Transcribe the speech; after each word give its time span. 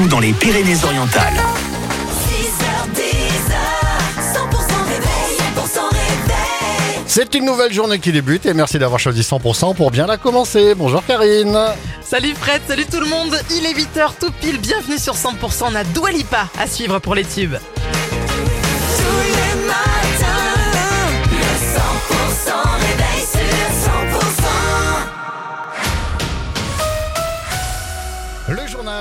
partout 0.00 0.08
dans 0.08 0.20
les 0.20 0.32
Pyrénées-Orientales. 0.32 1.40
6h10, 2.28 3.02
100% 4.34 4.84
réveil, 4.88 5.36
100% 5.54 5.92
réveil. 5.92 7.04
C'est 7.06 7.34
une 7.34 7.44
nouvelle 7.44 7.72
journée 7.72 7.98
qui 7.98 8.12
débute 8.12 8.46
et 8.46 8.54
merci 8.54 8.78
d'avoir 8.78 9.00
choisi 9.00 9.22
100% 9.22 9.74
pour 9.74 9.90
bien 9.90 10.06
la 10.06 10.16
commencer. 10.16 10.74
Bonjour 10.74 11.04
Karine. 11.04 11.58
Salut 12.02 12.34
Fred, 12.34 12.62
salut 12.66 12.86
tout 12.86 13.00
le 13.00 13.06
monde, 13.06 13.38
il 13.50 13.66
est 13.66 13.72
8h 13.72 14.14
tout 14.20 14.32
pile, 14.40 14.58
bienvenue 14.58 14.98
sur 14.98 15.14
100%, 15.14 15.70
on 15.70 15.74
a 15.76 15.84
Dua 15.84 16.10
Lipa 16.10 16.48
à 16.58 16.66
suivre 16.66 16.98
pour 16.98 17.14
les 17.14 17.24
tubes. 17.24 17.54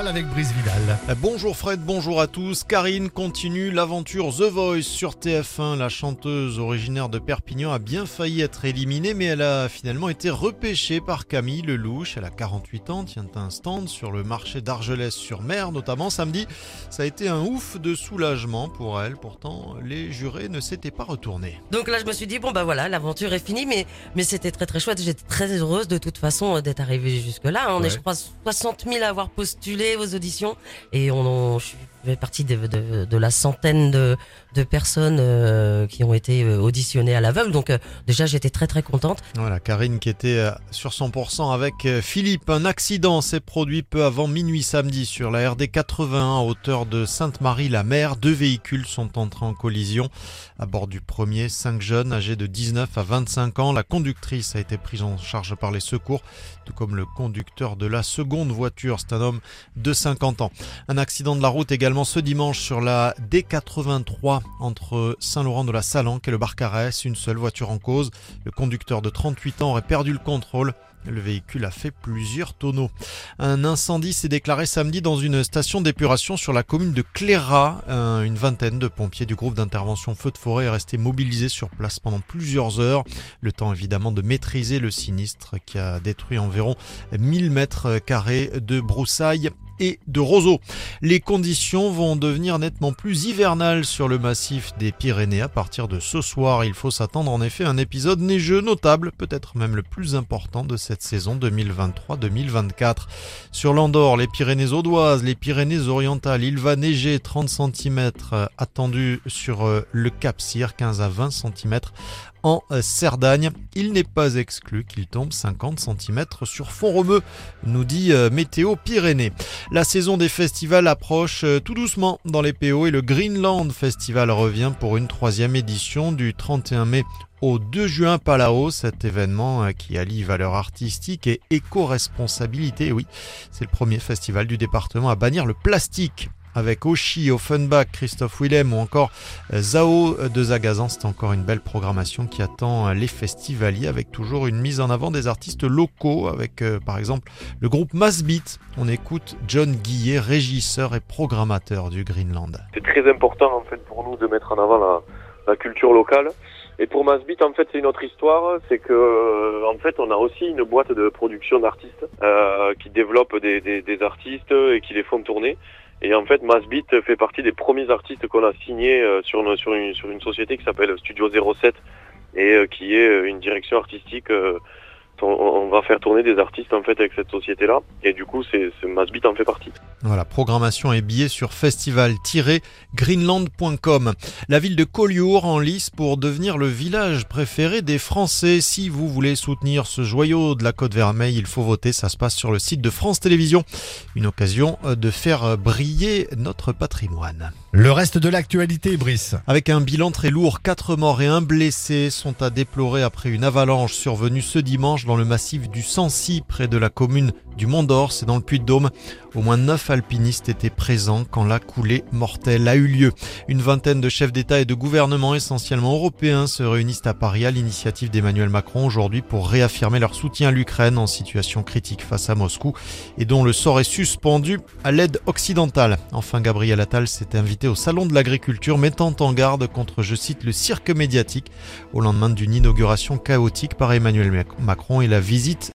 Avec 0.09 0.27
Brice 0.27 0.51
Vidal. 0.53 0.97
Bonjour 1.21 1.55
Fred, 1.55 1.81
bonjour 1.81 2.19
à 2.19 2.25
tous. 2.25 2.63
Karine 2.63 3.09
continue 3.11 3.69
l'aventure 3.69 4.35
The 4.35 4.41
Voice 4.49 4.81
sur 4.81 5.11
TF1. 5.13 5.77
La 5.77 5.87
chanteuse 5.89 6.57
originaire 6.57 7.09
de 7.09 7.19
Perpignan 7.19 7.71
a 7.71 7.77
bien 7.77 8.07
failli 8.07 8.41
être 8.41 8.65
éliminée, 8.65 9.13
mais 9.13 9.25
elle 9.25 9.43
a 9.43 9.69
finalement 9.69 10.09
été 10.09 10.31
repêchée 10.31 10.99
par 10.99 11.27
Camille 11.27 11.61
Lelouch. 11.61 12.17
Elle 12.17 12.23
a 12.25 12.31
48 12.31 12.89
ans, 12.89 13.03
tient 13.03 13.25
un 13.35 13.51
stand 13.51 13.87
sur 13.87 14.11
le 14.11 14.23
marché 14.23 14.61
d'Argelès-sur-Mer, 14.61 15.71
notamment 15.71 16.09
samedi. 16.09 16.47
Ça 16.89 17.03
a 17.03 17.05
été 17.05 17.27
un 17.29 17.41
ouf 17.41 17.79
de 17.79 17.93
soulagement 17.93 18.67
pour 18.67 18.99
elle. 19.01 19.15
Pourtant, 19.15 19.75
les 19.85 20.11
jurés 20.11 20.49
ne 20.49 20.59
s'étaient 20.59 20.91
pas 20.91 21.03
retournés. 21.03 21.61
Donc 21.71 21.87
là, 21.87 21.99
je 21.99 22.05
me 22.05 22.13
suis 22.13 22.25
dit, 22.25 22.39
bon, 22.39 22.51
bah 22.51 22.63
voilà, 22.63 22.89
l'aventure 22.89 23.31
est 23.33 23.45
finie, 23.45 23.67
mais, 23.67 23.85
mais 24.15 24.23
c'était 24.23 24.51
très 24.51 24.65
très 24.65 24.79
chouette. 24.79 24.99
J'étais 25.01 25.25
très 25.27 25.47
heureuse 25.59 25.87
de 25.87 25.99
toute 25.99 26.17
façon 26.17 26.55
euh, 26.55 26.61
d'être 26.61 26.79
arrivée 26.81 27.19
jusque-là. 27.19 27.75
On 27.75 27.81
Ouais. 27.81 27.87
est, 27.87 27.89
je 27.91 27.99
crois, 27.99 28.15
60 28.15 28.85
000 28.89 29.03
à 29.03 29.07
avoir 29.07 29.29
postulé 29.29 29.95
aux 29.99 30.15
auditions. 30.15 30.55
Et 30.91 31.11
on, 31.11 31.55
on- 31.55 31.59
je 31.59 31.73
fais 32.03 32.15
partie 32.15 32.43
de, 32.43 32.67
de, 32.67 33.05
de 33.05 33.17
la 33.17 33.31
centaine 33.31 33.91
de, 33.91 34.17
de 34.55 34.63
personnes 34.63 35.17
euh, 35.19 35.87
qui 35.87 36.03
ont 36.03 36.13
été 36.13 36.43
euh, 36.43 36.59
auditionnées 36.59 37.15
à 37.15 37.21
l'aveugle. 37.21 37.51
Donc 37.51 37.69
euh, 37.69 37.77
déjà, 38.07 38.25
j'étais 38.25 38.49
très 38.49 38.67
très 38.67 38.83
contente. 38.83 39.19
Voilà, 39.35 39.59
Karine 39.59 39.99
qui 39.99 40.09
était 40.09 40.37
euh, 40.37 40.51
sur 40.71 40.91
100% 40.91 41.53
avec 41.53 41.73
euh, 41.85 42.01
Philippe. 42.01 42.49
Un 42.49 42.65
accident 42.65 43.21
s'est 43.21 43.39
produit 43.39 43.83
peu 43.83 44.03
avant 44.05 44.27
minuit 44.27 44.63
samedi 44.63 45.05
sur 45.05 45.31
la 45.31 45.51
RD 45.51 45.69
81 45.71 46.37
à 46.37 46.41
hauteur 46.41 46.85
de 46.85 47.05
Sainte-Marie-la-Mer. 47.05 48.15
Deux 48.15 48.33
véhicules 48.33 48.85
sont 48.85 49.17
entrés 49.17 49.45
en 49.45 49.53
collision. 49.53 50.09
À 50.57 50.65
bord 50.65 50.87
du 50.87 51.01
premier, 51.01 51.47
cinq 51.47 51.81
jeunes 51.81 52.11
âgés 52.11 52.35
de 52.35 52.47
19 52.47 52.97
à 52.97 53.03
25 53.03 53.59
ans. 53.59 53.71
La 53.71 53.83
conductrice 53.83 54.55
a 54.55 54.59
été 54.59 54.77
prise 54.77 55.03
en 55.03 55.17
charge 55.17 55.55
par 55.55 55.71
les 55.71 55.79
secours, 55.79 56.21
tout 56.65 56.73
comme 56.73 56.95
le 56.95 57.05
conducteur 57.05 57.75
de 57.75 57.85
la 57.85 58.03
seconde 58.03 58.51
voiture. 58.51 58.97
C'est 58.99 59.13
un 59.13 59.21
homme 59.21 59.39
de 59.77 59.93
50 59.93 60.41
ans. 60.41 60.51
Un 60.87 60.97
accident 60.97 61.35
de 61.35 61.41
la 61.41 61.47
route 61.47 61.71
également 61.71 61.88
ce 61.89 62.19
dimanche 62.19 62.59
sur 62.59 62.81
la 62.81 63.13
D83 63.31 64.41
entre 64.59 65.17
Saint-Laurent 65.19 65.65
de 65.65 65.71
la 65.71 65.81
Salanque 65.81 66.27
et 66.27 66.31
le 66.31 66.37
Barcarès. 66.37 67.03
Une 67.03 67.15
seule 67.15 67.37
voiture 67.37 67.71
en 67.71 67.77
cause. 67.79 68.11
Le 68.45 68.51
conducteur 68.51 69.01
de 69.01 69.09
38 69.09 69.61
ans 69.63 69.71
aurait 69.71 69.81
perdu 69.81 70.13
le 70.13 70.19
contrôle. 70.19 70.73
Le 71.05 71.19
véhicule 71.21 71.65
a 71.65 71.71
fait 71.71 71.91
plusieurs 71.91 72.53
tonneaux. 72.53 72.91
Un 73.39 73.63
incendie 73.63 74.13
s'est 74.13 74.27
déclaré 74.27 74.65
samedi 74.65 75.01
dans 75.01 75.17
une 75.17 75.43
station 75.43 75.81
d'épuration 75.81 76.37
sur 76.37 76.53
la 76.53 76.61
commune 76.61 76.91
de 76.93 77.01
Cléra. 77.01 77.81
Un- 77.87 78.21
Une 78.23 78.35
vingtaine 78.35 78.77
de 78.79 78.87
pompiers 78.87 79.25
du 79.25 79.35
groupe 79.35 79.55
d'intervention 79.55 80.13
feu 80.13 80.29
de 80.31 80.37
forêt 80.37 80.65
est 80.65 80.69
resté 80.69 80.97
mobilisés 80.97 81.49
sur 81.49 81.69
place 81.69 81.99
pendant 81.99 82.19
plusieurs 82.19 82.79
heures. 82.81 83.03
Le 83.41 83.51
temps 83.51 83.73
évidemment 83.73 84.11
de 84.11 84.21
maîtriser 84.21 84.79
le 84.79 84.91
sinistre 84.91 85.55
qui 85.65 85.79
a 85.79 85.99
détruit 85.99 86.37
environ 86.37 86.75
1000 87.17 87.49
mètres 87.49 87.97
carrés 87.99 88.51
de 88.61 88.79
broussailles 88.81 89.49
et 89.79 89.99
de 90.07 90.19
roseaux. 90.19 90.59
Les 91.01 91.19
conditions 91.19 91.91
vont 91.91 92.15
devenir 92.15 92.59
nettement 92.59 92.93
plus 92.93 93.25
hivernales 93.25 93.85
sur 93.85 94.07
le 94.07 94.19
massif 94.19 94.73
des 94.77 94.91
Pyrénées 94.91 95.41
à 95.41 95.49
partir 95.49 95.87
de 95.87 95.99
ce 95.99 96.21
soir. 96.21 96.65
Il 96.65 96.73
faut 96.73 96.91
s'attendre 96.91 97.31
en 97.31 97.41
effet 97.41 97.63
à 97.63 97.69
un 97.69 97.77
épisode 97.77 98.19
neigeux 98.19 98.61
notable, 98.61 99.11
peut-être 99.11 99.57
même 99.57 99.75
le 99.75 99.83
plus 99.83 100.15
important 100.15 100.63
de 100.63 100.77
cette 100.77 101.01
saison 101.01 101.35
2023-2024. 101.37 103.07
Sur 103.51 103.73
l'Andorre, 103.73 104.17
les 104.17 104.27
Pyrénées 104.27 104.71
audoises, 104.71 105.23
les 105.23 105.35
Pyrénées 105.35 105.87
orientales, 105.87 106.43
il 106.43 106.57
va 106.57 106.75
neiger 106.75 107.19
30 107.19 107.49
cm 107.49 108.11
attendu 108.57 109.21
sur 109.27 109.65
euh, 109.65 109.85
le 109.91 110.09
Cap 110.09 110.41
Cyr, 110.41 110.75
15 110.75 111.01
à 111.01 111.09
20 111.09 111.31
cm 111.31 111.79
en 112.43 112.61
euh, 112.71 112.81
Cerdagne. 112.81 113.51
Il 113.75 113.91
n'est 113.93 114.03
pas 114.03 114.35
exclu 114.35 114.85
qu'il 114.85 115.07
tombe 115.07 115.33
50 115.33 115.79
cm 115.79 116.25
sur 116.43 116.71
fond 116.71 116.91
romeux, 116.91 117.21
nous 117.65 117.83
dit 117.83 118.11
euh, 118.11 118.29
Météo 118.29 118.75
Pyrénées. 118.75 119.33
La 119.71 119.83
saison 119.83 120.17
des 120.17 120.29
festivals 120.29 120.87
approche 120.87 121.43
euh, 121.43 121.59
tout 121.59 121.75
doucement 121.75 122.19
dans 122.25 122.41
les 122.41 122.53
PO 122.53 122.87
et 122.87 122.91
le 122.91 123.03
Greenland 123.03 123.71
Festival 123.71 124.31
revient 124.31 124.71
pour 124.79 124.97
une 124.97 125.07
troisième 125.07 125.55
édition 125.55 126.11
du 126.11 126.33
31 126.33 126.85
mai 126.85 127.03
au 127.41 127.59
2 127.59 127.85
juin 127.85 128.13
à 128.13 128.17
Palau. 128.17 128.71
Cet 128.71 129.05
événement 129.05 129.65
euh, 129.65 129.71
qui 129.71 129.99
allie 129.99 130.23
valeur 130.23 130.55
artistique 130.55 131.27
et 131.27 131.39
éco-responsabilité, 131.51 132.91
oui, 132.91 133.05
c'est 133.51 133.65
le 133.65 133.69
premier 133.69 133.99
festival 133.99 134.47
du 134.47 134.57
département 134.57 135.11
à 135.11 135.15
bannir 135.15 135.45
le 135.45 135.53
plastique. 135.53 136.31
Avec 136.59 136.85
Oshi, 136.85 137.31
Offenbach, 137.31 137.85
Christophe 137.93 138.41
Willem 138.41 138.73
ou 138.73 138.79
encore 138.79 139.11
euh, 139.53 139.59
Zao 139.59 140.15
de 140.27 140.43
Zagazan, 140.43 140.89
c'est 140.89 141.05
encore 141.05 141.31
une 141.31 141.43
belle 141.43 141.61
programmation 141.61 142.27
qui 142.27 142.41
attend 142.41 142.89
euh, 142.89 142.93
les 142.93 143.07
festivaliers 143.07 143.87
avec 143.87 144.11
toujours 144.11 144.45
une 144.45 144.59
mise 144.59 144.81
en 144.81 144.89
avant 144.89 145.09
des 145.09 145.27
artistes 145.29 145.63
locaux 145.63 146.27
avec 146.27 146.61
euh, 146.61 146.77
par 146.85 146.97
exemple 146.97 147.31
le 147.61 147.69
groupe 147.69 147.93
Massbeat. 147.93 148.59
On 148.77 148.89
écoute 148.89 149.37
John 149.47 149.71
Guillet, 149.71 150.19
régisseur 150.19 150.93
et 150.95 150.99
programmateur 150.99 151.89
du 151.89 152.03
Greenland. 152.03 152.51
c'est 152.73 152.83
très 152.83 153.09
important 153.09 153.55
en 153.55 153.61
fait 153.61 153.81
pour 153.85 154.03
nous 154.03 154.17
de 154.17 154.27
mettre 154.27 154.51
en 154.51 154.61
avant 154.61 155.01
la, 155.47 155.55
culture 155.55 155.93
locale. 155.93 156.27
Et 156.77 156.87
pour 156.87 157.03
Masbit, 157.03 157.37
en 157.41 157.51
fait, 157.53 157.67
c'est 157.71 157.79
une 157.79 157.87
autre 157.87 158.03
histoire. 158.03 158.59
C'est 158.69 158.77
que, 158.77 159.65
en 159.65 159.77
fait, 159.79 159.99
on 159.99 160.11
a 160.11 160.15
aussi 160.15 160.45
une 160.45 160.63
boîte 160.63 160.91
de 160.91 161.09
production 161.09 161.59
d'artistes 161.59 162.05
qui 162.79 162.89
développe 162.91 163.35
des 163.41 163.97
artistes 164.01 164.51
et 164.51 164.79
qui 164.79 164.93
les 164.93 165.01
font 165.01 165.23
tourner. 165.23 165.57
Et 166.01 166.13
en 166.13 166.25
fait, 166.25 166.41
Masbit 166.41 166.85
fait 167.03 167.17
partie 167.17 167.43
des 167.43 167.51
premiers 167.51 167.89
artistes 167.89 168.25
qu'on 168.27 168.45
a 168.45 168.53
signés 168.65 169.01
euh, 169.01 169.21
sur, 169.23 169.57
sur 169.57 169.73
une 169.73 170.21
société 170.21 170.57
qui 170.57 170.63
s'appelle 170.63 170.97
Studio 170.97 171.29
07 171.29 171.75
et 172.35 172.53
euh, 172.53 172.67
qui 172.67 172.95
est 172.95 173.07
euh, 173.07 173.27
une 173.27 173.39
direction 173.39 173.77
artistique. 173.77 174.27
On, 175.21 175.27
on 175.27 175.69
va 175.69 175.81
faire 175.83 175.99
tourner 175.99 176.23
des 176.23 176.37
artistes 176.37 176.73
en 176.73 176.81
fait 176.83 176.99
avec 176.99 177.11
cette 177.15 177.29
société-là. 177.29 177.79
Et 178.03 178.13
du 178.13 178.25
coup, 178.25 178.43
c'est 178.51 178.71
c'est- 178.81 178.87
Masbit 178.87 179.21
en 179.25 179.35
fait 179.35 179.43
partie. 179.45 179.71
Voilà, 180.01 180.25
programmation 180.25 180.91
et 180.93 181.01
billets 181.01 181.27
sur 181.27 181.53
festival-greenland.com. 181.53 184.13
La 184.47 184.59
ville 184.59 184.75
de 184.75 184.83
Collioure 184.83 185.45
en 185.45 185.59
lice 185.59 185.89
pour 185.89 186.17
devenir 186.17 186.57
le 186.57 186.67
village 186.67 187.25
préféré 187.27 187.81
des 187.81 187.99
Français. 187.99 188.61
Si 188.61 188.89
vous 188.89 189.07
voulez 189.07 189.35
soutenir 189.35 189.85
ce 189.85 190.03
joyau 190.03 190.55
de 190.55 190.63
la 190.63 190.71
Côte 190.71 190.93
Vermeille, 190.95 191.37
il 191.37 191.45
faut 191.45 191.61
voter. 191.61 191.91
Ça 191.93 192.09
se 192.09 192.17
passe 192.17 192.35
sur 192.35 192.51
le 192.51 192.59
site 192.59 192.81
de 192.81 192.89
France 192.89 193.19
Télévisions. 193.19 193.63
Une 194.15 194.25
occasion 194.25 194.77
de 194.85 195.11
faire 195.11 195.57
briller 195.57 196.27
notre 196.37 196.71
patrimoine. 196.73 197.51
Le 197.71 197.91
reste 197.91 198.17
de 198.17 198.29
l'actualité, 198.29 198.97
Brice. 198.97 199.35
Avec 199.45 199.69
un 199.69 199.81
bilan 199.81 200.09
très 200.11 200.29
lourd, 200.31 200.61
4 200.61 200.95
morts 200.95 201.21
et 201.21 201.27
un 201.27 201.41
blessé 201.41 202.09
sont 202.09 202.41
à 202.41 202.49
déplorer 202.49 203.03
après 203.03 203.29
une 203.29 203.43
avalanche 203.43 203.93
survenue 203.93 204.41
ce 204.41 204.57
dimanche 204.59 205.05
dans 205.09 205.15
le 205.15 205.25
massif 205.25 205.71
du 205.71 205.81
Sancy, 205.81 206.43
près 206.47 206.67
de 206.67 206.77
la 206.77 206.91
commune 206.91 207.31
du 207.59 207.67
Mont 207.67 207.83
d'Or, 207.83 208.13
c'est 208.13 208.25
dans 208.25 208.37
le 208.37 208.41
Puy-de-Dôme. 208.41 208.89
Au 209.35 209.41
moins 209.41 209.57
9 209.57 209.89
alpinistes 209.91 210.49
étaient 210.49 210.69
présents 210.71 211.23
quand 211.29 211.43
la 211.43 211.59
coulée 211.59 212.03
mortelle 212.11 212.67
a 212.67 212.75
eu 212.75 212.87
lieu. 212.87 213.11
Une 213.47 213.61
vingtaine 213.61 213.99
de 214.01 214.09
chefs 214.09 214.31
d'État 214.31 214.59
et 214.61 214.65
de 214.65 214.73
gouvernements 214.73 215.35
essentiellement 215.35 215.93
européens 215.93 216.47
se 216.47 216.63
réunissent 216.63 217.05
à 217.05 217.13
Paris 217.13 217.45
à 217.45 217.51
l'initiative 217.51 218.09
d'Emmanuel 218.09 218.49
Macron 218.49 218.87
aujourd'hui 218.87 219.21
pour 219.21 219.49
réaffirmer 219.49 219.99
leur 219.99 220.15
soutien 220.15 220.47
à 220.47 220.51
l'Ukraine 220.51 220.97
en 220.97 221.05
situation 221.05 221.61
critique 221.61 222.01
face 222.01 222.29
à 222.29 222.35
Moscou 222.35 222.73
et 223.19 223.25
dont 223.25 223.43
le 223.43 223.53
sort 223.53 223.79
est 223.81 223.83
suspendu 223.83 224.59
à 224.83 224.91
l'aide 224.91 225.19
occidentale. 225.27 225.99
Enfin, 226.13 226.39
Gabriel 226.41 226.79
Attal 226.79 227.07
s'est 227.07 227.35
invité 227.35 227.67
au 227.67 227.75
Salon 227.75 228.05
de 228.05 228.13
l'Agriculture 228.15 228.77
mettant 228.77 229.13
en 229.19 229.33
garde 229.33 229.67
contre, 229.67 230.01
je 230.01 230.15
cite, 230.15 230.43
le 230.45 230.53
cirque 230.53 230.89
médiatique 230.89 231.51
au 231.93 231.99
lendemain 231.99 232.29
d'une 232.29 232.53
inauguration 232.53 233.17
chaotique 233.17 233.75
par 233.75 233.91
Emmanuel 233.91 234.31
Mac- 234.31 234.59
Macron 234.59 235.01
et 235.01 235.07
la 235.07 235.19
visite 235.19 235.67